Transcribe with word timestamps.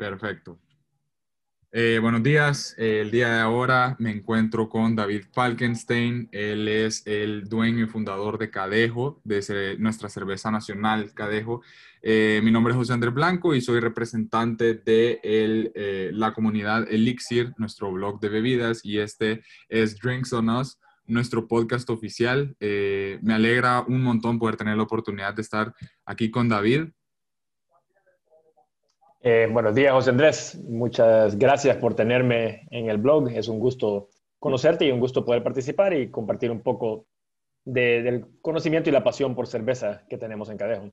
Perfecto. 0.00 0.58
Eh, 1.70 1.98
buenos 2.00 2.22
días. 2.22 2.74
Eh, 2.78 3.02
el 3.02 3.10
día 3.10 3.34
de 3.34 3.40
ahora 3.40 3.96
me 3.98 4.10
encuentro 4.10 4.70
con 4.70 4.96
David 4.96 5.24
Falkenstein. 5.30 6.30
Él 6.32 6.68
es 6.68 7.06
el 7.06 7.44
dueño 7.50 7.84
y 7.84 7.86
fundador 7.86 8.38
de 8.38 8.48
Cadejo, 8.50 9.20
de 9.24 9.76
nuestra 9.78 10.08
cerveza 10.08 10.50
nacional 10.50 11.12
Cadejo. 11.12 11.60
Eh, 12.00 12.40
mi 12.42 12.50
nombre 12.50 12.72
es 12.72 12.78
José 12.78 12.94
Andrés 12.94 13.12
Blanco 13.12 13.54
y 13.54 13.60
soy 13.60 13.78
representante 13.78 14.72
de 14.72 16.10
la 16.14 16.32
comunidad 16.32 16.90
Elixir, 16.90 17.52
nuestro 17.58 17.92
blog 17.92 18.20
de 18.20 18.30
bebidas, 18.30 18.82
y 18.82 19.00
este 19.00 19.42
es 19.68 19.98
Drinks 19.98 20.32
on 20.32 20.48
Us, 20.48 20.80
nuestro 21.04 21.46
podcast 21.46 21.90
oficial. 21.90 22.56
me 22.58 23.34
alegra 23.34 23.84
un 23.86 24.02
montón 24.02 24.38
poder 24.38 24.56
tener 24.56 24.78
la 24.78 24.84
oportunidad 24.84 25.34
de 25.34 25.42
estar 25.42 25.74
aquí 26.06 26.30
con 26.30 26.48
David. 26.48 26.88
Eh, 29.22 29.46
buenos 29.52 29.74
días, 29.74 29.92
José 29.92 30.10
Andrés. 30.10 30.58
Muchas 30.66 31.36
gracias 31.36 31.76
por 31.76 31.94
tenerme 31.94 32.66
en 32.70 32.88
el 32.88 32.96
blog. 32.96 33.28
Es 33.28 33.48
un 33.48 33.58
gusto 33.58 34.08
conocerte 34.38 34.86
y 34.86 34.90
un 34.90 34.98
gusto 34.98 35.26
poder 35.26 35.42
participar 35.42 35.92
y 35.92 36.10
compartir 36.10 36.50
un 36.50 36.62
poco 36.62 37.06
del 37.62 38.24
conocimiento 38.40 38.88
y 38.88 38.94
la 38.94 39.04
pasión 39.04 39.34
por 39.34 39.46
cerveza 39.46 40.06
que 40.08 40.16
tenemos 40.16 40.48
en 40.48 40.56
Cadejo. 40.56 40.90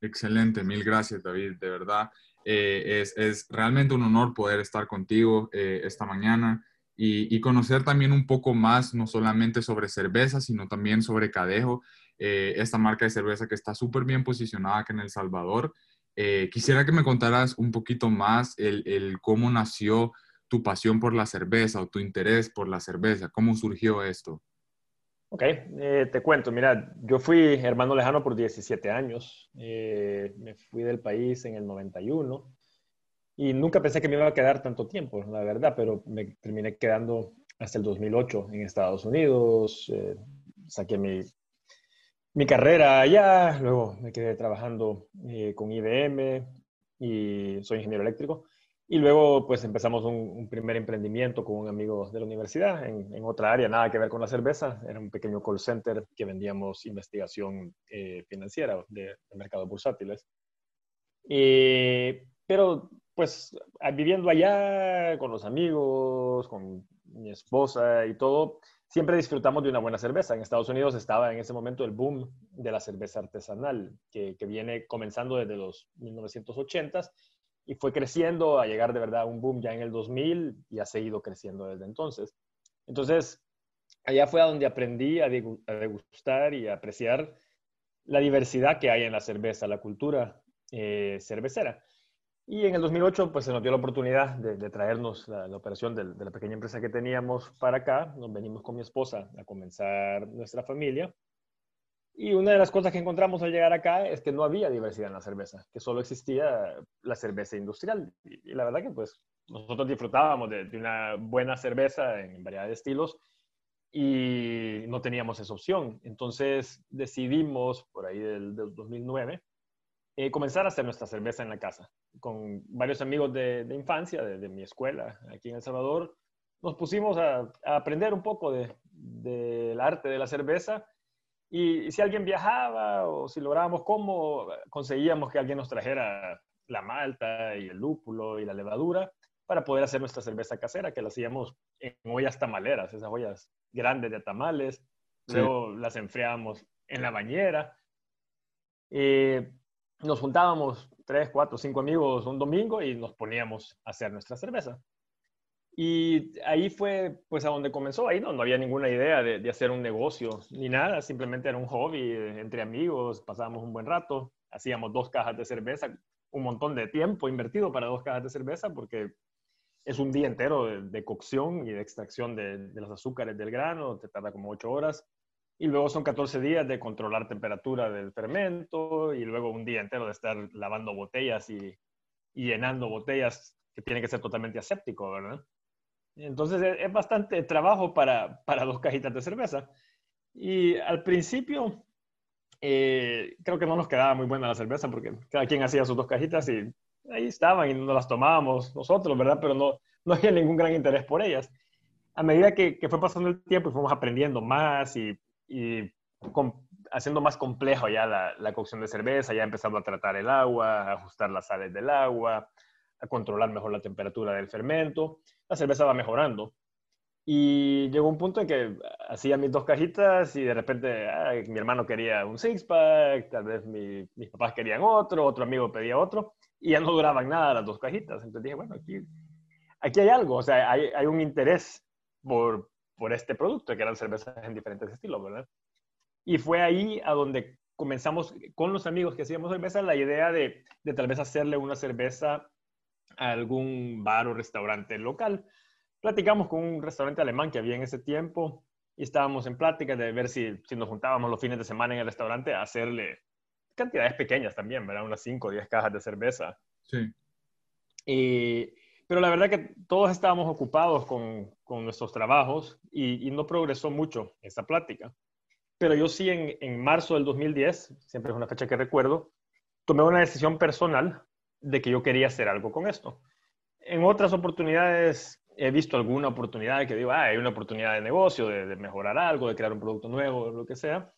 Excelente, 0.00 0.62
mil 0.62 0.84
gracias, 0.84 1.24
David. 1.24 1.54
De 1.60 1.68
verdad, 1.68 2.10
eh, 2.44 3.02
es, 3.16 3.48
realmente 3.50 3.94
un 3.94 4.04
honor 4.04 4.34
poder 4.34 4.60
estar 4.60 4.86
contigo 4.86 5.48
eh, 5.52 5.80
esta 5.82 6.06
mañana 6.06 6.64
y, 6.96 7.40
conocer 7.40 7.82
también 7.82 8.12
un 8.12 8.24
poco 8.24 8.54
más, 8.54 8.94
no 8.94 9.08
solamente 9.08 9.62
sobre 9.62 9.88
cerveza, 9.88 10.40
sino 10.40 10.68
también 10.68 11.02
sobre 11.02 11.32
Cadejo, 11.32 11.82
esta 12.16 12.78
marca 12.78 13.04
de 13.04 13.10
cerveza 13.10 13.48
que 13.48 13.56
está 13.56 13.74
súper 13.74 14.04
bien 14.04 14.22
posicionada 14.22 14.78
aquí 14.78 14.92
en 14.92 15.00
El 15.00 15.10
Salvador. 15.10 15.74
Eh, 16.16 16.48
quisiera 16.52 16.84
que 16.84 16.92
me 16.92 17.02
contaras 17.02 17.58
un 17.58 17.70
poquito 17.70 18.08
más 18.08 18.54
el, 18.58 19.16
cómo 19.20 19.50
nació 19.50 20.12
tu 20.48 20.62
pasión 20.62 21.00
por 21.00 21.14
la 21.14 21.26
cerveza 21.26 21.80
o 21.80 21.88
tu 21.88 21.98
interés 21.98 22.50
por 22.50 22.68
la 22.68 22.80
cerveza. 22.80 23.28
¿Cómo 23.30 23.54
surgió 23.54 24.02
esto? 24.04 24.42
Ok, 25.30 25.42
eh, 25.42 26.08
te 26.12 26.22
cuento. 26.22 26.52
Mira, 26.52 26.94
yo 27.02 27.18
fui 27.18 27.54
hermano 27.54 27.96
lejano 27.96 28.22
por 28.22 28.36
17 28.36 28.90
años. 28.90 29.50
Eh, 29.58 30.32
me 30.38 30.54
fui 30.54 30.84
del 30.84 31.00
país 31.00 31.44
en 31.44 31.56
el 31.56 31.66
91 31.66 32.54
y 33.36 33.52
nunca 33.52 33.82
pensé 33.82 34.00
que 34.00 34.08
me 34.08 34.14
iba 34.14 34.28
a 34.28 34.34
quedar 34.34 34.62
tanto 34.62 34.86
tiempo, 34.86 35.24
la 35.24 35.42
verdad, 35.42 35.74
pero 35.76 36.04
me 36.06 36.36
terminé 36.40 36.76
quedando 36.76 37.32
hasta 37.58 37.78
el 37.78 37.84
2008 37.84 38.48
en 38.52 38.62
Estados 38.62 39.04
Unidos. 39.04 39.92
saqué 40.68 40.96
mi 40.96 41.24
mi 42.34 42.46
carrera 42.46 43.00
allá, 43.00 43.58
luego 43.60 43.96
me 44.00 44.12
quedé 44.12 44.34
trabajando 44.34 45.08
eh, 45.28 45.54
con 45.54 45.70
IBM 45.70 46.44
y 46.98 47.62
soy 47.62 47.78
ingeniero 47.78 48.02
eléctrico. 48.02 48.44
Y 48.86 48.98
luego 48.98 49.46
pues 49.46 49.64
empezamos 49.64 50.04
un, 50.04 50.48
primer 50.50 50.76
emprendimiento 50.76 51.44
con 51.44 51.56
un 51.56 51.68
amigo 51.68 52.10
de 52.10 52.20
la 52.20 52.26
universidad 52.26 52.84
en, 52.86 53.14
en, 53.14 53.24
otra 53.24 53.52
área, 53.52 53.68
nada 53.68 53.90
que 53.90 53.98
ver 53.98 54.08
con 54.10 54.20
la 54.20 54.26
cerveza. 54.26 54.82
Era 54.86 55.00
un 55.00 55.10
pequeño 55.10 55.42
call 55.42 55.58
center 55.58 56.04
que 56.14 56.24
vendíamos 56.24 56.84
investigación 56.86 57.74
eh, 57.88 58.24
financiera 58.28 58.84
de, 58.88 59.02
de, 59.02 59.36
mercados 59.36 59.68
bursátiles. 59.68 60.26
pero 62.46 62.90
pues 63.14 63.56
viviendo 63.94 64.28
allá 64.28 65.16
con 65.18 65.30
los 65.30 65.44
amigos, 65.44 66.48
con 66.48 66.86
mi 67.04 67.30
esposa 67.30 68.06
y 68.06 68.18
todo, 68.18 68.58
siempre 68.94 69.16
disfrutamos 69.16 69.64
de 69.64 69.70
una 69.70 69.80
buena 69.80 69.98
cerveza. 69.98 70.36
En 70.36 70.40
Estados 70.40 70.68
Unidos 70.68 70.94
estaba 70.94 71.32
en 71.32 71.40
ese 71.40 71.52
momento 71.52 71.84
el 71.84 71.90
boom 71.90 72.30
de 72.52 72.70
la 72.70 72.78
cerveza 72.78 73.18
artesanal, 73.18 73.92
que, 74.08 74.36
viene 74.46 74.86
comenzando 74.86 75.34
desde 75.34 75.56
los 75.56 75.88
1980s 75.98 77.10
y 77.66 77.74
fue 77.74 77.92
creciendo 77.92 78.60
a 78.60 78.68
llegar 78.68 78.92
de 78.92 79.00
verdad 79.00 79.22
a 79.22 79.24
un 79.24 79.40
boom 79.40 79.60
ya 79.60 79.74
en 79.74 79.82
el 79.82 79.90
2000 79.90 80.66
y 80.70 80.78
ha 80.78 80.86
seguido 80.86 81.22
creciendo 81.22 81.66
desde 81.66 81.86
entonces. 81.86 82.36
Entonces, 82.86 83.42
allá 84.04 84.28
fue 84.28 84.40
a 84.40 84.44
donde 84.44 84.64
aprendí 84.64 85.18
a 85.18 85.28
degustar 85.28 86.54
y 86.54 86.68
a 86.68 86.74
apreciar 86.74 87.34
la 88.04 88.20
diversidad 88.20 88.78
que 88.78 88.90
hay 88.90 89.02
en 89.02 89.10
la 89.10 89.20
cerveza, 89.20 89.66
la 89.66 89.80
cultura 89.80 90.40
eh, 90.70 91.18
cervecera. 91.20 91.82
Y 92.46 92.66
en 92.66 92.74
el 92.74 92.82
2008, 92.82 93.32
pues 93.32 93.46
se 93.46 93.52
nos 93.52 93.62
dio 93.62 93.70
la 93.70 93.78
oportunidad 93.78 94.36
de, 94.36 94.68
traernos 94.68 95.26
la, 95.28 95.46
operación 95.56 95.94
de, 95.94 96.04
la 96.04 96.30
pequeña 96.30 96.52
empresa 96.52 96.80
que 96.80 96.90
teníamos 96.90 97.50
para 97.58 97.78
acá. 97.78 98.14
Nos 98.18 98.30
venimos 98.32 98.62
con 98.62 98.74
mi 98.74 98.82
esposa 98.82 99.30
a 99.38 99.44
comenzar 99.44 100.28
nuestra 100.28 100.62
familia. 100.62 101.14
Y 102.12 102.34
una 102.34 102.52
de 102.52 102.58
las 102.58 102.70
cosas 102.70 102.92
que 102.92 102.98
encontramos 102.98 103.42
al 103.42 103.50
llegar 103.50 103.72
acá 103.72 104.06
es 104.06 104.20
que 104.20 104.30
no 104.30 104.44
había 104.44 104.68
diversidad 104.68 105.08
en 105.08 105.14
la 105.14 105.20
cerveza, 105.22 105.66
que 105.72 105.80
solo 105.80 106.00
existía 106.00 106.76
la 107.02 107.16
cerveza 107.16 107.56
industrial. 107.56 108.12
Y, 108.22 108.52
la 108.54 108.64
verdad 108.64 108.82
que 108.82 108.90
pues 108.90 109.18
nosotros 109.48 109.88
disfrutábamos 109.88 110.50
de, 110.50 110.68
una 110.76 111.16
buena 111.18 111.56
cerveza 111.56 112.20
en 112.20 112.44
variedad 112.44 112.66
de 112.66 112.74
estilos 112.74 113.16
y 113.90 114.84
no 114.86 115.00
teníamos 115.00 115.40
esa 115.40 115.54
opción. 115.54 115.98
Entonces 116.04 116.84
decidimos, 116.90 117.84
por 117.90 118.04
ahí 118.04 118.18
del, 118.18 118.54
del 118.54 118.74
2009, 118.74 119.42
eh, 120.16 120.30
comenzar 120.30 120.64
a 120.64 120.68
hacer 120.68 120.84
nuestra 120.84 121.06
cerveza 121.06 121.42
en 121.42 121.48
la 121.48 121.58
casa. 121.58 121.90
Con 122.20 122.62
varios 122.68 123.00
amigos 123.00 123.32
de, 123.32 123.66
infancia, 123.70 124.22
de, 124.22 124.48
mi 124.48 124.62
escuela 124.62 125.18
aquí 125.32 125.48
en 125.48 125.56
El 125.56 125.62
Salvador, 125.62 126.16
nos 126.62 126.76
pusimos 126.76 127.18
a, 127.18 127.52
aprender 127.64 128.14
un 128.14 128.22
poco 128.22 128.52
del 128.52 129.80
arte 129.80 130.08
de 130.08 130.18
la 130.18 130.26
cerveza. 130.26 130.86
Y, 131.50 131.90
si 131.90 132.00
alguien 132.00 132.24
viajaba 132.24 133.08
o 133.08 133.28
si 133.28 133.40
lográbamos 133.40 133.82
cómo, 133.82 134.46
conseguíamos 134.70 135.32
que 135.32 135.38
alguien 135.38 135.58
nos 135.58 135.68
trajera 135.68 136.40
la 136.68 136.82
malta 136.82 137.56
y 137.56 137.68
el 137.68 137.76
lúpulo 137.76 138.38
y 138.38 138.44
la 138.44 138.54
levadura 138.54 139.12
para 139.46 139.64
poder 139.64 139.84
hacer 139.84 140.00
nuestra 140.00 140.22
cerveza 140.22 140.58
casera, 140.58 140.92
que 140.92 141.02
la 141.02 141.08
hacíamos 141.08 141.54
en 141.80 141.96
ollas 142.04 142.38
tamaleras, 142.38 142.94
esas 142.94 143.10
ollas 143.10 143.50
grandes 143.72 144.10
de 144.10 144.20
tamales. 144.20 144.82
Luego 145.26 145.70
las 145.72 145.96
enfriábamos 145.96 146.64
en 146.86 147.02
la 147.02 147.10
bañera. 147.10 147.76
Eh, 148.90 149.52
nos 150.00 150.20
juntábamos 150.20 150.90
tres, 151.04 151.30
cuatro, 151.30 151.58
cinco 151.58 151.80
amigos 151.80 152.26
un 152.26 152.38
domingo 152.38 152.82
y 152.82 152.94
nos 152.94 153.12
poníamos 153.14 153.78
a 153.84 153.90
hacer 153.90 154.12
nuestra 154.12 154.36
cerveza. 154.36 154.80
Y 155.76 156.38
ahí 156.44 156.70
fue 156.70 157.18
pues 157.28 157.44
a 157.44 157.48
donde 157.48 157.72
comenzó. 157.72 158.06
Ahí 158.06 158.20
no, 158.20 158.32
no 158.32 158.42
había 158.42 158.58
ninguna 158.58 158.88
idea 158.88 159.22
de, 159.22 159.40
de, 159.40 159.50
hacer 159.50 159.70
un 159.70 159.82
negocio 159.82 160.40
ni 160.50 160.68
nada, 160.68 161.02
simplemente 161.02 161.48
era 161.48 161.58
un 161.58 161.66
hobby 161.66 162.00
eh, 162.00 162.40
entre 162.40 162.62
amigos, 162.62 163.22
pasábamos 163.22 163.62
un 163.62 163.72
buen 163.72 163.86
rato, 163.86 164.32
hacíamos 164.52 164.92
dos 164.92 165.10
cajas 165.10 165.36
de 165.36 165.44
cerveza, 165.44 165.88
un 166.30 166.42
montón 166.42 166.74
de 166.76 166.86
tiempo 166.86 167.28
invertido 167.28 167.72
para 167.72 167.88
dos 167.88 168.02
cajas 168.04 168.22
de 168.22 168.30
cerveza 168.30 168.72
porque 168.72 169.14
es 169.84 169.98
un 169.98 170.12
día 170.12 170.26
entero 170.26 170.82
de, 170.82 171.04
cocción 171.04 171.66
y 171.66 171.72
de 171.72 171.80
extracción 171.80 172.36
de, 172.36 172.68
de, 172.68 172.80
los 172.80 172.90
azúcares 172.90 173.36
del 173.36 173.50
grano, 173.50 173.98
te 173.98 174.08
tarda 174.08 174.32
como 174.32 174.50
ocho 174.50 174.70
horas. 174.70 175.06
Y 175.58 175.68
luego 175.68 175.88
son 175.88 176.02
14 176.02 176.40
días 176.40 176.66
de 176.66 176.80
controlar 176.80 177.28
temperatura 177.28 177.90
del 177.90 178.12
fermento 178.12 179.14
y 179.14 179.24
luego 179.24 179.50
un 179.50 179.64
día 179.64 179.80
entero 179.80 180.06
de 180.06 180.12
estar 180.12 180.36
lavando 180.52 180.94
botellas 180.94 181.48
y, 181.50 181.76
llenando 182.34 182.88
botellas 182.88 183.56
que 183.72 183.82
tienen 183.82 184.02
que 184.02 184.08
ser 184.08 184.20
totalmente 184.20 184.58
aséptico, 184.58 185.12
¿verdad? 185.12 185.44
Entonces 186.16 186.60
es, 186.80 186.92
bastante 186.92 187.42
trabajo 187.44 187.94
para, 187.94 188.42
para, 188.44 188.64
dos 188.64 188.80
cajitas 188.80 189.14
de 189.14 189.22
cerveza. 189.22 189.70
Y 190.34 190.76
al 190.78 191.04
principio 191.04 191.84
eh, 192.60 193.36
creo 193.44 193.58
que 193.58 193.66
no 193.66 193.76
nos 193.76 193.86
quedaba 193.86 194.14
muy 194.14 194.26
buena 194.26 194.48
la 194.48 194.54
cerveza 194.54 194.90
porque 194.90 195.14
cada 195.28 195.46
quien 195.46 195.62
hacía 195.62 195.84
sus 195.84 195.96
dos 195.96 196.06
cajitas 196.06 196.48
y 196.48 196.72
ahí 197.10 197.26
estaban 197.26 197.70
y 197.70 197.74
nos 197.74 197.94
las 197.94 198.08
tomábamos 198.08 198.74
nosotros, 198.74 199.16
¿verdad? 199.16 199.38
Pero 199.40 199.54
no, 199.54 199.78
no 200.04 200.14
había 200.14 200.30
ningún 200.30 200.56
gran 200.56 200.74
interés 200.74 201.04
por 201.04 201.22
ellas. 201.22 201.50
A 202.14 202.22
medida 202.22 202.54
que, 202.54 202.78
que 202.78 202.88
fue 202.88 203.00
pasando 203.00 203.28
el 203.28 203.42
tiempo 203.44 203.68
y 203.68 203.72
fuimos 203.72 203.92
aprendiendo 203.92 204.40
más 204.40 204.96
y 204.96 205.18
y 205.46 205.92
haciendo 206.90 207.20
más 207.20 207.36
complejo 207.36 207.88
ya 207.88 208.06
la, 208.06 208.34
la, 208.38 208.52
cocción 208.52 208.80
de 208.80 208.88
cerveza, 208.88 209.34
ya 209.34 209.42
empezando 209.42 209.78
a 209.78 209.82
tratar 209.82 210.16
el 210.16 210.28
agua, 210.28 210.82
a 210.82 210.92
ajustar 210.94 211.30
las 211.30 211.46
sales 211.46 211.72
del 211.72 211.90
agua, 211.90 212.48
a 213.00 213.06
controlar 213.06 213.50
mejor 213.50 213.72
la 213.72 213.80
temperatura 213.80 214.32
del 214.32 214.48
fermento, 214.48 215.20
la 215.48 215.56
cerveza 215.56 215.84
va 215.84 215.94
mejorando. 215.94 216.54
Y 217.26 217.88
llegó 217.90 218.08
un 218.08 218.18
punto 218.18 218.42
en 218.42 218.46
que 218.46 218.76
hacía 219.08 219.38
mis 219.38 219.50
dos 219.50 219.64
cajitas 219.64 220.36
y 220.36 220.44
de 220.44 220.52
repente 220.52 221.08
mi 221.48 221.58
hermano 221.58 221.86
quería 221.86 222.26
un 222.26 222.36
six-pack, 222.36 223.30
tal 223.30 223.44
vez 223.44 223.64
mi, 223.64 224.06
mis 224.14 224.28
papás 224.30 224.52
querían 224.52 224.82
otro, 224.82 225.24
otro 225.24 225.44
amigo 225.44 225.72
pedía 225.72 225.96
otro, 225.96 226.34
y 226.60 226.72
ya 226.72 226.80
no 226.80 226.92
duraban 226.92 227.28
nada 227.28 227.54
las 227.54 227.64
dos 227.64 227.78
cajitas. 227.78 228.22
Entonces 228.22 228.42
dije, 228.42 228.54
bueno, 228.54 228.74
aquí, 228.74 229.00
aquí 229.80 230.00
hay 230.00 230.10
algo, 230.10 230.36
o 230.36 230.42
sea, 230.42 230.70
hay, 230.70 230.88
hay 230.94 231.06
un 231.06 231.20
interés 231.20 231.82
por, 232.22 232.68
por 232.96 233.12
este 233.12 233.34
producto, 233.34 233.76
que 233.76 233.82
eran 233.82 233.96
cervezas 233.96 234.36
en 234.44 234.54
diferentes 234.54 234.90
estilos, 234.90 235.22
¿verdad? 235.22 235.48
Y 236.24 236.38
fue 236.38 236.62
ahí 236.62 237.00
a 237.04 237.12
donde 237.12 237.58
comenzamos 237.76 238.34
con 238.54 238.72
los 238.72 238.86
amigos 238.86 239.16
que 239.16 239.22
hacíamos 239.22 239.50
cerveza 239.50 239.82
la 239.82 239.96
idea 239.96 240.32
de, 240.32 240.64
de 240.82 240.94
tal 240.94 241.06
vez 241.06 241.18
hacerle 241.18 241.56
una 241.56 241.74
cerveza 241.74 242.50
a 243.16 243.30
algún 243.30 244.04
bar 244.04 244.26
o 244.26 244.34
restaurante 244.34 244.98
local. 244.98 245.44
Platicamos 246.00 246.48
con 246.48 246.62
un 246.62 246.82
restaurante 246.82 247.22
alemán 247.22 247.50
que 247.50 247.58
había 247.58 247.76
en 247.76 247.82
ese 247.82 247.98
tiempo 247.98 248.64
y 248.96 249.02
estábamos 249.02 249.46
en 249.46 249.56
plática 249.56 249.96
de 249.96 250.12
ver 250.12 250.28
si, 250.28 250.60
si 250.68 250.76
nos 250.76 250.88
juntábamos 250.88 251.30
los 251.30 251.40
fines 251.40 251.58
de 251.58 251.64
semana 251.64 251.94
en 251.94 252.00
el 252.00 252.06
restaurante 252.06 252.54
a 252.54 252.62
hacerle 252.62 253.20
cantidades 253.74 254.14
pequeñas 254.14 254.54
también, 254.54 254.86
¿verdad? 254.86 255.04
Unas 255.04 255.22
5 255.22 255.48
o 255.48 255.50
10 255.50 255.68
cajas 255.68 255.92
de 255.92 256.00
cerveza. 256.00 256.58
Sí. 256.82 257.12
Pero 259.06 259.20
la 259.20 259.30
verdad 259.30 259.50
que 259.50 259.74
todos 259.86 260.10
estábamos 260.10 260.48
ocupados 260.48 261.06
con, 261.06 261.50
con 261.62 261.84
nuestros 261.84 262.12
trabajos 262.12 262.78
y, 262.90 263.26
y, 263.26 263.30
no 263.30 263.46
progresó 263.46 263.90
mucho 263.90 264.34
esta 264.42 264.64
plática. 264.64 265.12
Pero 265.78 265.94
yo 265.94 266.08
sí 266.08 266.30
en, 266.30 266.56
en 266.60 266.82
marzo 266.82 267.14
del 267.14 267.24
2010, 267.24 267.94
siempre 267.98 268.32
es 268.32 268.36
una 268.36 268.46
fecha 268.46 268.66
que 268.66 268.76
recuerdo, 268.76 269.32
tomé 269.84 270.02
una 270.02 270.20
decisión 270.20 270.58
personal 270.58 271.22
de 271.60 271.80
que 271.80 271.90
yo 271.90 272.02
quería 272.02 272.28
hacer 272.28 272.48
algo 272.48 272.72
con 272.72 272.86
esto. 272.86 273.20
En 273.80 274.04
otras 274.04 274.32
oportunidades 274.32 275.44
he 275.56 275.70
visto 275.70 275.96
alguna 275.96 276.28
oportunidad 276.28 276.86
que 276.86 276.96
digo, 276.96 277.10
ah, 277.10 277.24
hay 277.24 277.36
una 277.36 277.50
oportunidad 277.50 277.94
de 277.94 278.00
negocio, 278.00 278.48
de, 278.48 278.76
mejorar 278.76 279.18
algo, 279.18 279.48
de 279.48 279.54
crear 279.54 279.72
un 279.72 279.80
producto 279.80 280.08
nuevo, 280.08 280.50
lo 280.50 280.66
que 280.66 280.76
sea. 280.76 281.12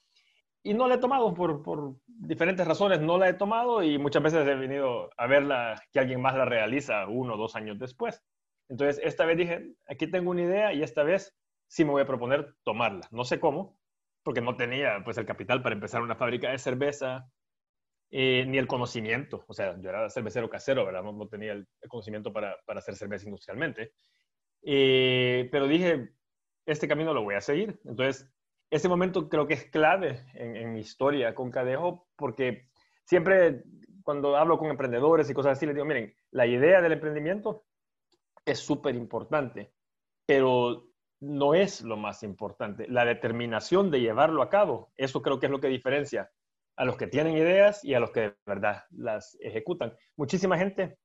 Y 0.66 0.74
no 0.74 0.88
la 0.88 0.96
he 0.96 0.98
tomado 0.98 1.32
por, 1.32 1.62
por, 1.62 1.94
diferentes 2.06 2.66
razones, 2.66 3.00
no 3.00 3.18
la 3.18 3.28
he 3.28 3.34
tomado 3.34 3.84
y 3.84 3.98
muchas 3.98 4.20
veces 4.20 4.48
he 4.48 4.54
venido 4.56 5.10
a 5.16 5.28
verla, 5.28 5.80
que 5.92 6.00
alguien 6.00 6.20
más 6.20 6.34
la 6.34 6.44
realiza 6.44 7.06
uno 7.06 7.34
o 7.34 7.36
dos 7.36 7.54
años 7.54 7.78
después. 7.78 8.20
Entonces, 8.68 9.00
esta 9.04 9.24
vez 9.26 9.36
dije, 9.36 9.76
aquí 9.86 10.08
tengo 10.10 10.32
una 10.32 10.42
idea 10.42 10.72
y 10.72 10.82
esta 10.82 11.04
vez 11.04 11.36
sí 11.68 11.84
me 11.84 11.92
voy 11.92 12.02
a 12.02 12.06
proponer 12.06 12.56
tomarla. 12.64 13.06
No 13.12 13.22
sé 13.22 13.38
cómo, 13.38 13.78
porque 14.24 14.40
no 14.40 14.56
tenía 14.56 15.02
pues 15.04 15.16
el 15.18 15.24
capital 15.24 15.62
para 15.62 15.76
empezar 15.76 16.02
una 16.02 16.16
fábrica 16.16 16.50
de 16.50 16.58
cerveza, 16.58 17.30
eh, 18.10 18.44
ni 18.48 18.58
el 18.58 18.66
conocimiento. 18.66 19.44
O 19.46 19.54
sea, 19.54 19.80
yo 19.80 19.88
era 19.88 20.10
cervecero 20.10 20.50
casero, 20.50 20.84
¿verdad? 20.84 21.04
No, 21.04 21.28
tenía 21.28 21.52
el, 21.52 21.68
conocimiento 21.86 22.32
para, 22.32 22.56
para, 22.66 22.80
hacer 22.80 22.96
cerveza 22.96 23.26
industrialmente. 23.26 23.92
Eh, 24.62 25.48
pero 25.52 25.68
dije, 25.68 26.10
este 26.66 26.88
camino 26.88 27.14
lo 27.14 27.22
voy 27.22 27.36
a 27.36 27.40
seguir. 27.40 27.80
Entonces, 27.84 28.28
ese 28.76 28.88
momento 28.88 29.28
creo 29.28 29.46
que 29.46 29.54
es 29.54 29.64
clave 29.64 30.24
en, 30.34 30.72
mi 30.72 30.80
historia 30.80 31.34
con 31.34 31.50
Cadejo, 31.50 32.06
porque 32.16 32.68
siempre 33.04 33.64
cuando 34.02 34.36
hablo 34.36 34.58
con 34.58 34.70
emprendedores 34.70 35.28
y 35.28 35.34
cosas 35.34 35.52
así, 35.52 35.66
les 35.66 35.74
digo, 35.74 35.84
miren, 35.84 36.14
la 36.30 36.46
idea 36.46 36.80
del 36.80 36.92
emprendimiento 36.92 37.64
es 38.44 38.60
súper 38.60 38.94
importante, 38.94 39.72
pero 40.24 40.88
no 41.20 41.54
es 41.54 41.82
lo 41.82 41.96
más 41.96 42.22
importante. 42.22 42.86
La 42.88 43.04
determinación 43.04 43.90
de 43.90 44.00
llevarlo 44.00 44.42
a 44.42 44.50
cabo, 44.50 44.92
eso 44.96 45.22
creo 45.22 45.40
que 45.40 45.46
es 45.46 45.52
lo 45.52 45.60
que 45.60 45.68
diferencia 45.68 46.30
a 46.76 46.84
los 46.84 46.96
que 46.96 47.06
tienen 47.06 47.36
ideas 47.36 47.84
y 47.84 47.94
a 47.94 48.00
los 48.00 48.10
que 48.10 48.20
de 48.20 48.34
verdad 48.46 48.84
las 48.90 49.36
ejecutan. 49.40 49.94
Muchísima 50.16 50.58
gente 50.58 50.98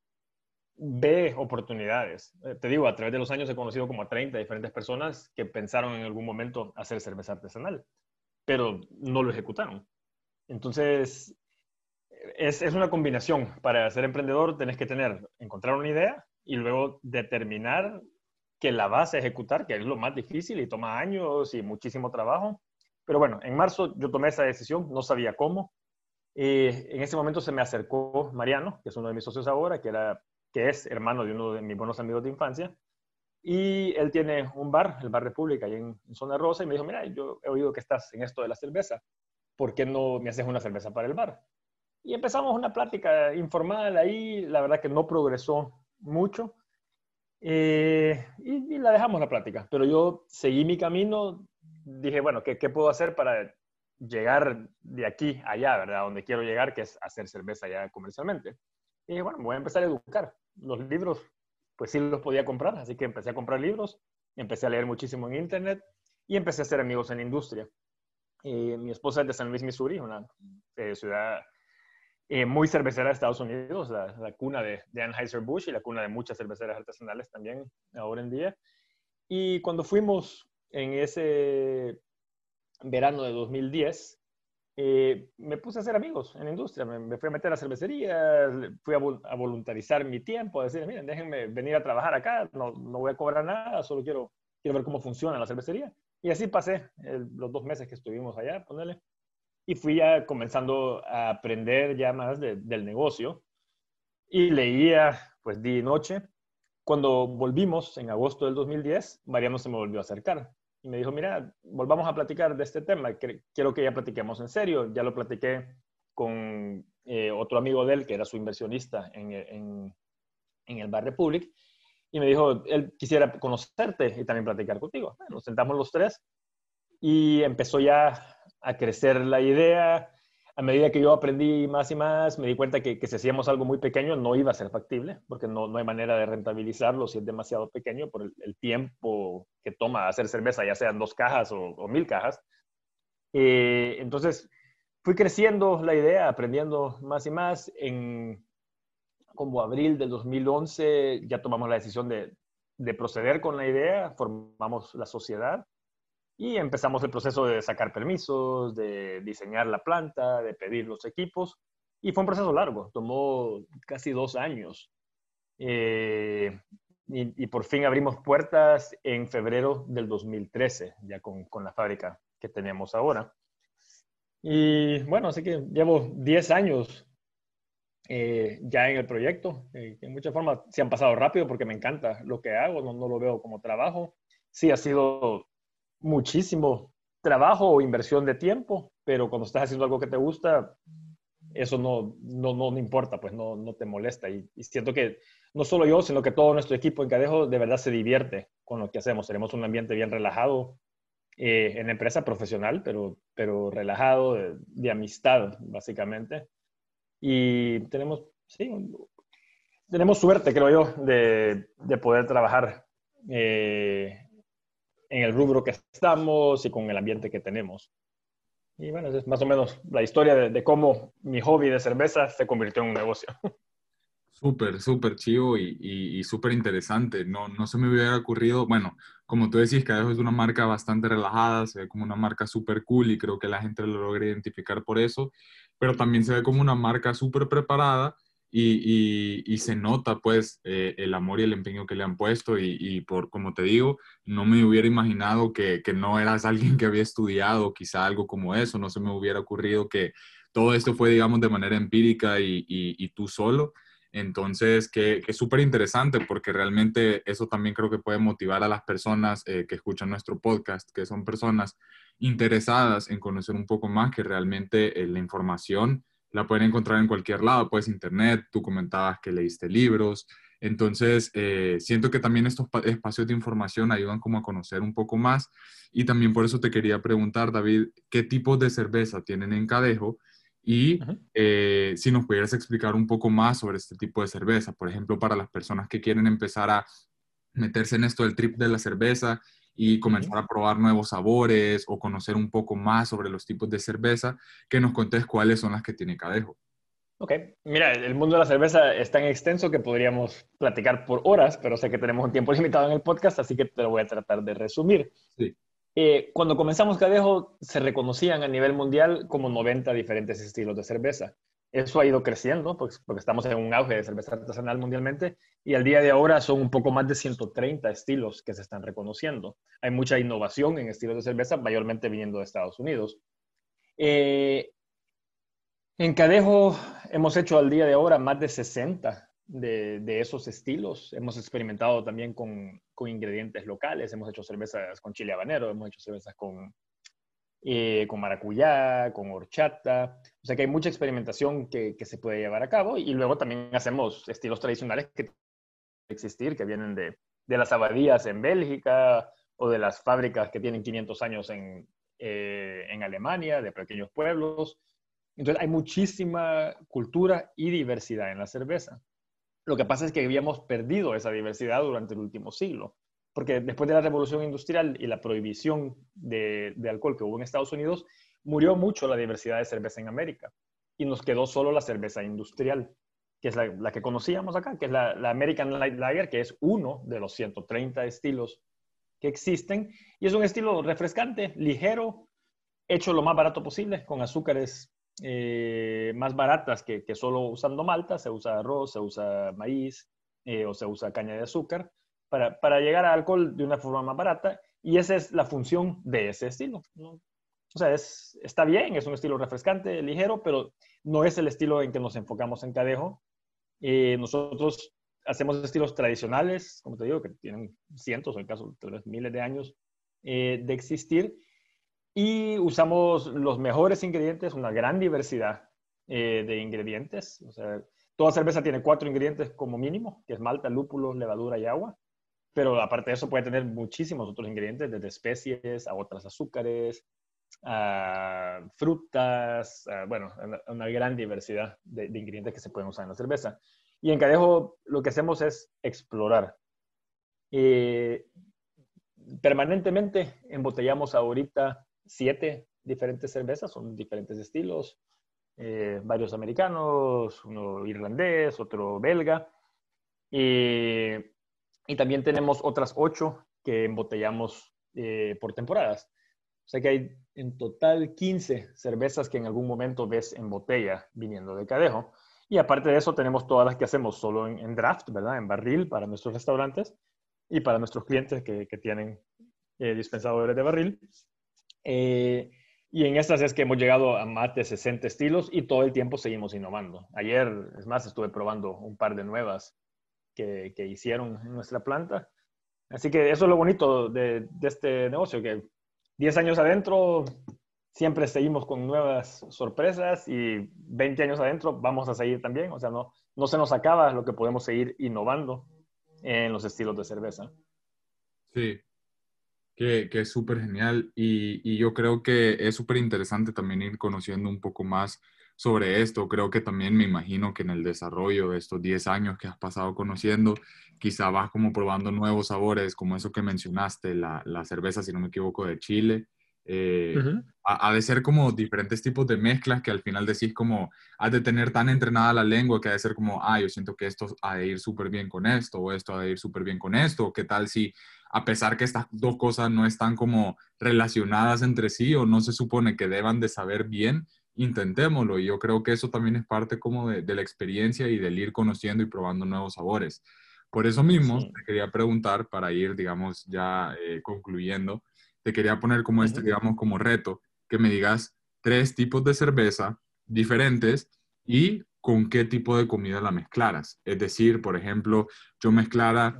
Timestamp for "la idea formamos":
153.55-154.93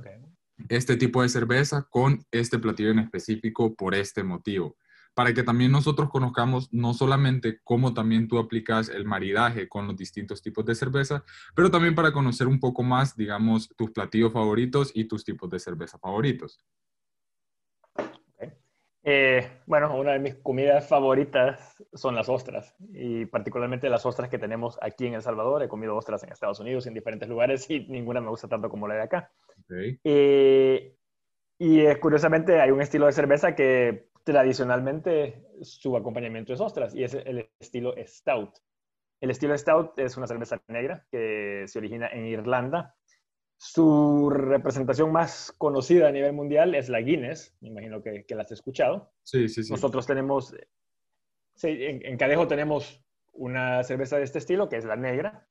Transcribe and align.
este 0.68 0.96
tipo 0.96 1.22
de 1.22 1.28
cerveza 1.28 1.86
con 1.90 2.24
este 2.30 2.58
platillo 2.58 2.90
en 2.90 3.00
específico 3.00 3.74
por 3.74 3.94
este 3.94 4.22
motivo. 4.22 4.76
Para 5.14 5.34
que 5.34 5.42
también 5.42 5.72
nosotros 5.72 6.08
conozcamos 6.08 6.72
no 6.72 6.94
solamente 6.94 7.60
cómo 7.64 7.92
también 7.92 8.28
tú 8.28 8.38
aplicas 8.38 8.88
el 8.88 9.04
maridaje 9.04 9.68
con 9.68 9.86
los 9.86 9.96
distintos 9.96 10.40
tipos 10.40 10.64
de 10.64 10.74
cerveza, 10.74 11.24
pero 11.54 11.70
también 11.70 11.94
para 11.94 12.12
conocer 12.12 12.46
un 12.46 12.58
poco 12.58 12.82
más, 12.82 13.16
digamos, 13.16 13.68
tus 13.76 13.90
platillos 13.90 14.32
favoritos 14.32 14.90
y 14.94 15.04
tus 15.04 15.24
tipos 15.24 15.50
de 15.50 15.58
cerveza 15.58 15.98
favoritos. 15.98 16.64
Eh, 19.04 19.62
bueno, 19.66 19.96
una 19.96 20.12
de 20.12 20.20
mis 20.20 20.36
comidas 20.36 20.86
favoritas 20.86 21.74
son 21.92 22.14
las 22.14 22.28
ostras 22.28 22.76
y 22.92 23.26
particularmente 23.26 23.90
las 23.90 24.06
ostras 24.06 24.28
que 24.28 24.38
tenemos 24.38 24.78
aquí 24.80 25.06
en 25.06 25.14
El 25.14 25.22
Salvador. 25.22 25.62
He 25.62 25.68
comido 25.68 25.96
ostras 25.96 26.22
en 26.22 26.30
Estados 26.30 26.60
Unidos, 26.60 26.86
en 26.86 26.94
diferentes 26.94 27.28
lugares 27.28 27.68
y 27.68 27.80
ninguna 27.88 28.20
me 28.20 28.28
gusta 28.28 28.48
tanto 28.48 28.68
como 28.68 28.86
la 28.86 28.94
de 28.94 29.02
acá. 29.02 29.32
Eh, 30.04 30.94
y 31.58 31.80
eh, 31.80 31.98
curiosamente 31.98 32.60
hay 32.60 32.70
un 32.70 32.80
estilo 32.80 33.06
de 33.06 33.12
cerveza 33.12 33.56
que 33.56 34.08
tradicionalmente 34.24 35.46
su 35.62 35.96
acompañamiento 35.96 36.52
es 36.52 36.60
ostras 36.60 36.94
y 36.94 37.04
es 37.04 37.14
el 37.14 37.50
estilo 37.58 37.94
Stout. 38.04 38.58
El 39.20 39.30
estilo 39.30 39.56
Stout 39.56 39.98
es 39.98 40.16
una 40.16 40.26
cerveza 40.26 40.60
negra 40.68 41.06
que 41.10 41.64
se 41.66 41.78
origina 41.78 42.08
en 42.08 42.26
Irlanda 42.26 42.96
su 43.64 44.28
representación 44.28 45.12
más 45.12 45.54
conocida 45.56 46.08
a 46.08 46.10
nivel 46.10 46.32
mundial 46.32 46.74
es 46.74 46.88
la 46.88 47.00
Guinness, 47.00 47.56
me 47.60 47.68
imagino 47.68 48.02
que, 48.02 48.24
que 48.26 48.34
la 48.34 48.42
has 48.42 48.50
escuchado. 48.50 49.12
Sí, 49.22 49.48
sí, 49.48 49.62
sí. 49.62 49.70
Nosotros 49.70 50.04
tenemos, 50.04 50.52
en, 51.62 52.16
Cadejo 52.16 52.48
tenemos 52.48 53.00
una 53.30 53.84
cerveza 53.84 54.16
de 54.16 54.24
este 54.24 54.38
estilo, 54.38 54.68
que 54.68 54.78
es 54.78 54.84
la 54.84 54.96
negra. 54.96 55.46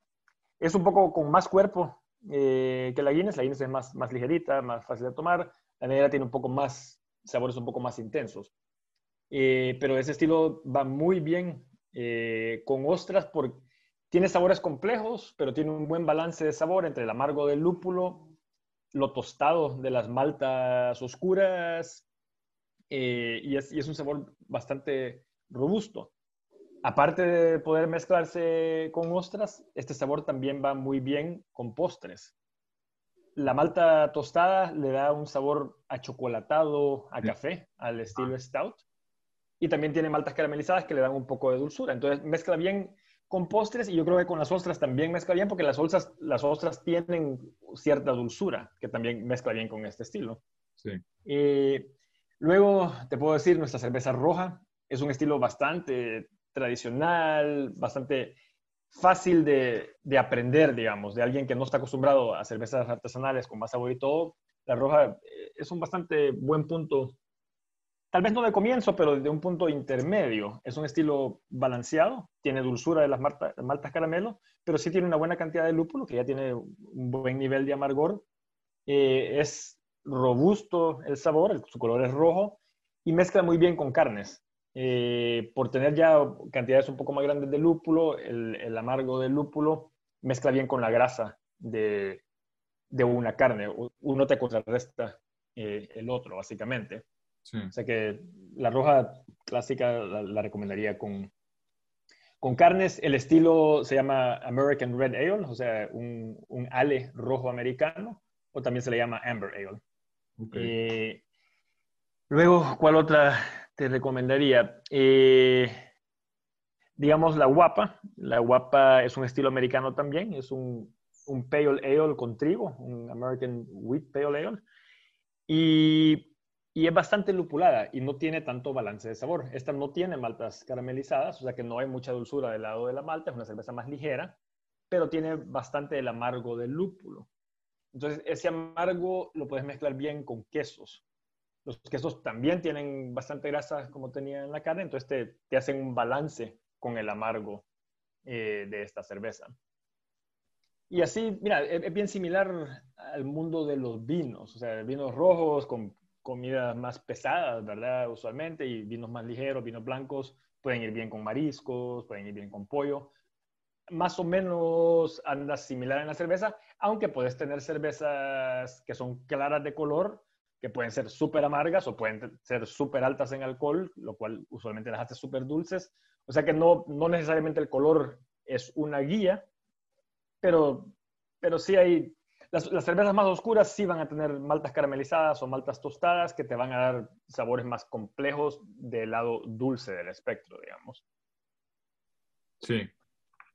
Es 0.60 0.74
un 0.74 0.84
poco 0.84 1.10
con 1.14 1.30
más 1.30 1.48
cuerpo 1.48 2.02
eh, 2.30 2.92
que 2.94 3.02
la 3.02 3.12
Guinness. 3.12 3.38
La 3.38 3.44
Guinness 3.44 3.62
es 3.62 3.70
más, 3.70 3.94
más 3.94 4.12
ligerita, 4.12 4.60
más 4.60 4.84
fácil 4.84 5.06
de 5.06 5.14
tomar. 5.14 5.50
La 5.80 5.88
negra 5.88 6.10
tiene 6.10 6.26
un 6.26 6.30
poco 6.30 6.50
más, 6.50 7.01
sabores 7.24 7.56
un 7.56 7.64
poco 7.64 7.80
más 7.80 7.98
intensos. 7.98 8.52
Eh, 9.30 9.76
pero 9.80 9.98
ese 9.98 10.12
estilo 10.12 10.62
va 10.64 10.84
muy 10.84 11.20
bien 11.20 11.64
eh, 11.94 12.62
con 12.66 12.84
ostras 12.86 13.26
porque 13.26 13.58
tiene 14.10 14.28
sabores 14.28 14.60
complejos, 14.60 15.34
pero 15.38 15.54
tiene 15.54 15.70
un 15.70 15.88
buen 15.88 16.04
balance 16.04 16.44
de 16.44 16.52
sabor 16.52 16.84
entre 16.84 17.04
el 17.04 17.10
amargo 17.10 17.46
del 17.46 17.60
lúpulo, 17.60 18.28
lo 18.92 19.12
tostado 19.12 19.78
de 19.78 19.90
las 19.90 20.08
maltas 20.08 21.00
oscuras, 21.00 22.06
eh, 22.90 23.40
y, 23.42 23.56
es, 23.56 23.88
un 23.88 23.94
sabor 23.94 24.34
bastante 24.40 25.24
robusto. 25.48 26.12
Aparte 26.82 27.22
de 27.22 27.58
poder 27.58 27.86
mezclarse 27.86 28.90
con 28.92 29.10
ostras, 29.12 29.64
este 29.74 29.94
sabor 29.94 30.26
también 30.26 30.62
va 30.62 30.74
muy 30.74 31.00
bien 31.00 31.42
con 31.52 31.74
postres. 31.74 32.36
La 33.34 33.54
malta 33.54 34.12
tostada 34.12 34.72
le 34.72 34.90
da 34.90 35.12
un 35.12 35.26
sabor 35.26 35.78
achocolatado, 35.88 37.08
a 37.10 37.22
café, 37.22 37.68
al 37.78 38.00
estilo 38.00 38.38
stout. 38.38 38.76
Y 39.58 39.68
también 39.68 39.92
tiene 39.92 40.10
maltas 40.10 40.34
caramelizadas 40.34 40.84
que 40.84 40.94
le 40.94 41.00
dan 41.00 41.12
un 41.12 41.26
poco 41.26 41.50
de 41.50 41.58
dulzura. 41.58 41.92
Entonces 41.92 42.24
mezcla 42.24 42.56
bien 42.56 42.94
con 43.32 43.48
postres 43.48 43.88
y 43.88 43.94
yo 43.94 44.04
creo 44.04 44.18
que 44.18 44.26
con 44.26 44.38
las 44.38 44.52
ostras 44.52 44.78
también 44.78 45.10
mezcla 45.10 45.32
bien 45.34 45.48
porque 45.48 45.62
las, 45.62 45.78
ostras, 45.78 46.12
las 46.20 46.44
ostras 46.44 46.84
tienen 46.84 47.40
cierta 47.74 48.10
dulzura 48.10 48.70
que 48.78 48.88
también 48.88 49.26
mezcla 49.26 49.54
bien 49.54 49.68
con 49.68 49.86
este 49.86 50.02
estilo. 50.02 50.42
Sí. 50.74 50.90
luego 52.40 52.92
te 53.08 53.16
puedo 53.16 53.32
decir, 53.32 53.58
nuestra 53.58 53.80
cerveza 53.80 54.12
roja 54.12 54.60
es 54.86 55.00
un 55.00 55.10
estilo 55.10 55.38
bastante 55.38 56.28
tradicional, 56.52 57.70
bastante 57.74 58.34
fácil 58.92 59.44
de, 59.44 59.96
de, 60.02 60.18
aprender, 60.18 60.74
digamos, 60.74 61.14
de 61.14 61.22
alguien 61.22 61.46
que 61.46 61.54
no 61.54 61.64
está 61.64 61.78
acostumbrado 61.78 62.34
a 62.34 62.44
cervezas 62.44 62.88
artesanales 62.88 63.46
con 63.46 63.58
más 63.58 63.72
sabor 63.72 63.90
y 63.90 63.98
todo. 63.98 64.36
La 64.66 64.76
roja 64.76 65.18
eh, 65.22 65.52
es 65.56 65.70
un 65.70 65.80
bastante 65.80 66.30
buen 66.30 66.66
punto 66.66 67.08
tal 68.12 68.22
vez 68.22 68.32
no 68.34 68.42
de 68.42 68.52
comienzo, 68.52 68.94
pero 68.94 69.18
de 69.18 69.30
un 69.30 69.40
punto 69.40 69.70
intermedio. 69.70 70.60
Es 70.64 70.76
un 70.76 70.84
estilo 70.84 71.40
balanceado, 71.48 72.28
tiene 72.42 72.60
dulzura 72.60 73.00
de 73.00 73.08
las 73.08 73.18
maltas 73.18 73.90
caramelo, 73.90 74.38
pero 74.64 74.76
sí 74.76 74.90
tiene 74.90 75.06
una 75.06 75.16
buena 75.16 75.36
cantidad 75.36 75.64
de 75.64 75.72
lúpulo, 75.72 76.04
que 76.04 76.16
ya 76.16 76.24
tiene 76.24 76.52
un 76.52 77.10
buen 77.10 77.38
nivel 77.38 77.64
de 77.64 77.72
amargor. 77.72 78.22
Eh, 78.86 79.40
es 79.40 79.80
robusto 80.04 81.00
el 81.04 81.16
sabor, 81.16 81.64
su 81.66 81.78
color 81.78 82.04
es 82.04 82.12
rojo 82.12 82.60
y 83.02 83.14
mezcla 83.14 83.42
muy 83.42 83.56
bien 83.56 83.76
con 83.76 83.92
carnes. 83.92 84.44
Eh, 84.74 85.52
por 85.54 85.70
tener 85.70 85.94
ya 85.94 86.18
cantidades 86.50 86.88
un 86.88 86.96
poco 86.96 87.12
más 87.12 87.24
grandes 87.24 87.50
de 87.50 87.58
lúpulo, 87.58 88.18
el, 88.18 88.76
amargo 88.76 89.20
del 89.20 89.32
lúpulo 89.32 89.92
mezcla 90.22 90.50
bien 90.50 90.66
con 90.66 90.80
la 90.80 90.90
grasa 90.90 91.38
de, 91.58 92.22
una 92.90 93.36
carne. 93.36 93.68
Uno 94.00 94.26
te 94.26 94.38
contrarresta 94.38 95.18
eh, 95.56 95.88
el 95.94 96.08
otro, 96.08 96.36
básicamente. 96.36 97.04
O 97.68 97.72
sea 97.72 97.84
que 97.84 98.20
la 98.54 98.70
roja 98.70 99.12
clásica 99.44 99.92
la, 99.92 100.42
recomendaría 100.42 100.96
con, 100.96 101.30
con 102.38 102.54
carnes. 102.54 103.00
El 103.02 103.14
estilo 103.14 103.84
se 103.84 103.96
llama 103.96 104.36
American 104.36 104.96
Red 104.98 105.14
Ale, 105.14 105.44
o 105.46 105.54
sea, 105.54 105.88
un, 105.92 106.38
un 106.48 106.68
ale 106.70 107.10
rojo 107.14 107.50
americano, 107.50 108.22
o 108.52 108.62
también 108.62 108.82
se 108.82 108.90
le 108.90 108.98
llama 108.98 109.20
Amber 109.24 109.50
Ale. 109.54 109.80
Eh, 110.54 111.22
luego, 112.28 112.76
¿cuál 112.78 112.96
otra 112.96 113.36
te 113.74 113.88
recomendaría? 113.88 114.82
Eh, 114.90 115.70
digamos 116.94 117.36
la 117.36 117.46
guapa. 117.46 118.00
La 118.16 118.38
guapa 118.38 119.04
es 119.04 119.16
un 119.16 119.24
estilo 119.24 119.48
americano 119.48 119.94
también, 119.94 120.34
es 120.34 120.50
un, 120.50 120.94
un 121.26 121.48
pale 121.48 121.80
ale 121.84 122.16
con 122.16 122.36
trigo, 122.36 122.76
un 122.78 123.10
American 123.10 123.66
Wheat 123.68 124.04
Pale 124.12 124.46
Ale. 124.46 124.58
Y 125.46 126.32
y 126.74 126.86
es 126.86 126.94
bastante 126.94 127.32
lupulada 127.32 127.90
y 127.92 128.00
no 128.00 128.16
tiene 128.16 128.40
tanto 128.40 128.72
balance 128.72 129.08
de 129.08 129.14
sabor. 129.14 129.50
Esta 129.52 129.72
no 129.72 129.92
tiene 129.92 130.16
maltas 130.16 130.64
caramelizadas, 130.64 131.40
o 131.40 131.44
sea 131.44 131.54
que 131.54 131.62
no 131.62 131.78
hay 131.78 131.86
mucha 131.86 132.12
dulzura 132.12 132.50
del 132.50 132.62
lado 132.62 132.86
de 132.86 132.94
la 132.94 133.02
malta, 133.02 133.30
es 133.30 133.36
una 133.36 133.44
cerveza 133.44 133.72
más 133.72 133.88
ligera, 133.88 134.38
pero 134.88 135.10
tiene 135.10 135.36
bastante 135.36 135.98
el 135.98 136.08
amargo 136.08 136.56
del 136.56 136.70
lúpulo. 136.70 137.28
Entonces, 137.92 138.22
ese 138.24 138.48
amargo 138.48 139.32
lo 139.34 139.46
puedes 139.46 139.66
mezclar 139.66 139.94
bien 139.94 140.24
con 140.24 140.44
quesos. 140.44 141.04
Los 141.64 141.78
quesos 141.78 142.22
también 142.22 142.60
tienen 142.60 143.14
bastante 143.14 143.48
grasa 143.48 143.90
como 143.90 144.10
tenía 144.10 144.44
en 144.44 144.52
la 144.52 144.62
carne, 144.62 144.82
entonces 144.82 145.08
te, 145.08 145.38
te 145.48 145.56
hacen 145.56 145.80
un 145.80 145.94
balance 145.94 146.58
con 146.78 146.98
el 146.98 147.08
amargo 147.08 147.64
eh, 148.24 148.66
de 148.68 148.82
esta 148.82 149.02
cerveza. 149.02 149.46
Y 150.88 151.00
así, 151.00 151.38
mira, 151.40 151.62
es, 151.62 151.84
es, 151.84 151.92
bien 151.92 152.08
similar 152.08 152.82
al 152.96 153.24
mundo 153.24 153.64
de 153.64 153.76
los 153.76 154.04
vinos, 154.04 154.54
o 154.54 154.58
sea, 154.58 154.82
vinos 154.82 155.14
rojos 155.14 155.66
con 155.66 155.96
comidas 156.22 156.76
más 156.76 156.98
pesadas, 156.98 157.64
¿verdad? 157.64 158.10
Usualmente, 158.10 158.66
y 158.66 158.82
vinos 158.82 159.10
más 159.10 159.24
ligeros, 159.24 159.64
vinos 159.64 159.84
blancos, 159.84 160.36
pueden 160.60 160.82
ir 160.82 160.92
bien 160.92 161.10
con 161.10 161.22
mariscos, 161.22 162.04
pueden 162.06 162.26
ir 162.26 162.34
bien 162.34 162.50
con 162.50 162.66
pollo. 162.66 163.10
Más 163.90 164.18
o 164.18 164.24
menos 164.24 165.20
anda 165.24 165.56
similar 165.56 166.00
en 166.00 166.06
la 166.06 166.14
cerveza, 166.14 166.56
aunque 166.78 167.08
puedes 167.08 167.36
tener 167.36 167.60
cervezas 167.60 168.82
que 168.82 168.94
son 168.94 169.24
claras 169.26 169.64
de 169.64 169.74
color, 169.74 170.22
que 170.62 170.70
pueden 170.70 170.92
ser 170.92 171.10
súper 171.10 171.44
amargas 171.44 171.88
o 171.88 171.96
pueden 171.96 172.38
ser 172.40 172.66
súper 172.68 173.02
altas 173.02 173.32
en 173.32 173.42
alcohol, 173.42 173.92
lo 173.96 174.16
cual 174.16 174.46
usualmente 174.48 174.92
las 174.92 175.00
hace 175.00 175.16
súper 175.16 175.44
dulces. 175.44 175.92
O 176.24 176.32
sea 176.32 176.44
que 176.44 176.52
no, 176.52 176.84
no 176.86 177.08
necesariamente 177.08 177.58
el 177.58 177.68
color 177.68 178.20
es 178.44 178.72
una 178.76 179.00
guía, 179.00 179.44
pero, 180.40 180.86
pero 181.40 181.58
sí 181.58 181.74
hay 181.74 182.16
las, 182.52 182.84
cervezas 182.84 183.14
más 183.14 183.26
oscuras 183.26 183.74
sí 183.74 183.86
van 183.86 183.98
a 183.98 184.08
tener 184.08 184.38
maltas 184.38 184.72
caramelizadas 184.72 185.42
o 185.42 185.46
maltas 185.46 185.80
tostadas 185.80 186.34
que 186.34 186.44
te 186.44 186.54
van 186.54 186.72
a 186.72 186.76
dar 186.76 187.10
sabores 187.26 187.64
más 187.64 187.86
complejos 187.86 188.60
del 188.62 189.10
lado 189.10 189.42
dulce 189.46 189.92
del 189.92 190.08
espectro, 190.08 190.60
digamos. 190.60 191.04
Sí. 192.60 192.88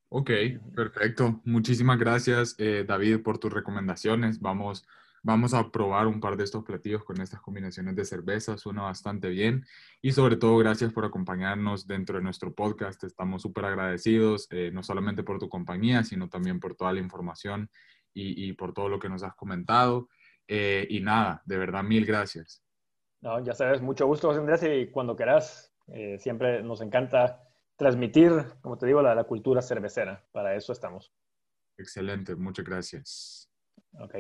Ok, 0.10 0.32
perfecto. 0.76 1.42
Muchísimas 1.46 2.00
gracias, 2.00 2.56
eh, 2.58 2.86
David, 2.88 3.22
por 3.22 3.38
tus 3.38 3.54
recomendaciones. 3.54 4.40
Vamos 4.40 4.88
Vamos 5.24 5.54
a 5.54 5.72
probar 5.72 6.08
un 6.08 6.20
par 6.20 6.38
de 6.38 6.44
estos 6.44 6.64
platillos 6.64 7.04
con 7.04 7.20
estas 7.22 7.42
combinaciones 7.42 7.96
de 7.96 8.06
cerveza, 8.06 8.58
suena 8.58 8.84
bastante 8.84 9.30
bien. 9.30 9.66
Y 10.02 10.12
sobre 10.12 10.38
todo, 10.38 10.58
gracias 10.58 10.94
por 10.94 11.06
acompañarnos 11.06 11.88
dentro 11.88 12.18
de 12.18 12.24
nuestro 12.24 12.54
podcast. 12.54 13.04
Estamos 13.04 13.42
súper 13.42 13.66
agradecidos, 13.66 14.48
eh, 14.52 14.72
no 14.72 14.84
solamente 14.84 15.24
por 15.24 15.40
tu 15.40 15.50
compañía, 15.50 16.04
sino 16.04 16.30
también 16.30 16.60
por 16.60 16.76
toda 16.76 16.94
la 16.94 17.00
información 17.00 17.70
y, 18.14 18.54
por 18.54 18.74
todo 18.74 18.90
lo 18.90 19.00
que 19.00 19.10
nos 19.10 19.22
has 19.22 19.36
comentado. 19.36 20.10
Eh, 20.48 20.88
y 20.90 21.02
nada, 21.02 21.44
de 21.46 21.58
verdad, 21.58 21.84
mil 21.84 22.06
gracias. 22.06 22.64
No, 23.22 23.44
ya 23.44 23.54
sabes, 23.54 23.82
mucho 23.82 24.08
gusto, 24.08 24.30
José 24.30 24.40
Andrés, 24.40 24.64
y 24.64 24.92
cuando 24.92 25.16
quieras, 25.16 25.72
eh, 25.88 26.18
siempre 26.20 26.64
nos 26.64 26.82
encanta 26.82 27.44
transmitir, 27.76 28.32
como 28.62 28.78
te 28.78 28.88
digo, 28.88 29.02
la, 29.02 29.14
la 29.14 29.26
cultura 29.26 29.62
cervecera. 29.62 30.26
Para 30.32 30.56
eso 30.56 30.74
estamos. 30.74 31.14
Excelente, 31.78 32.36
muchas 32.36 32.66
gracias. 32.66 33.52
Ok. 34.00 34.16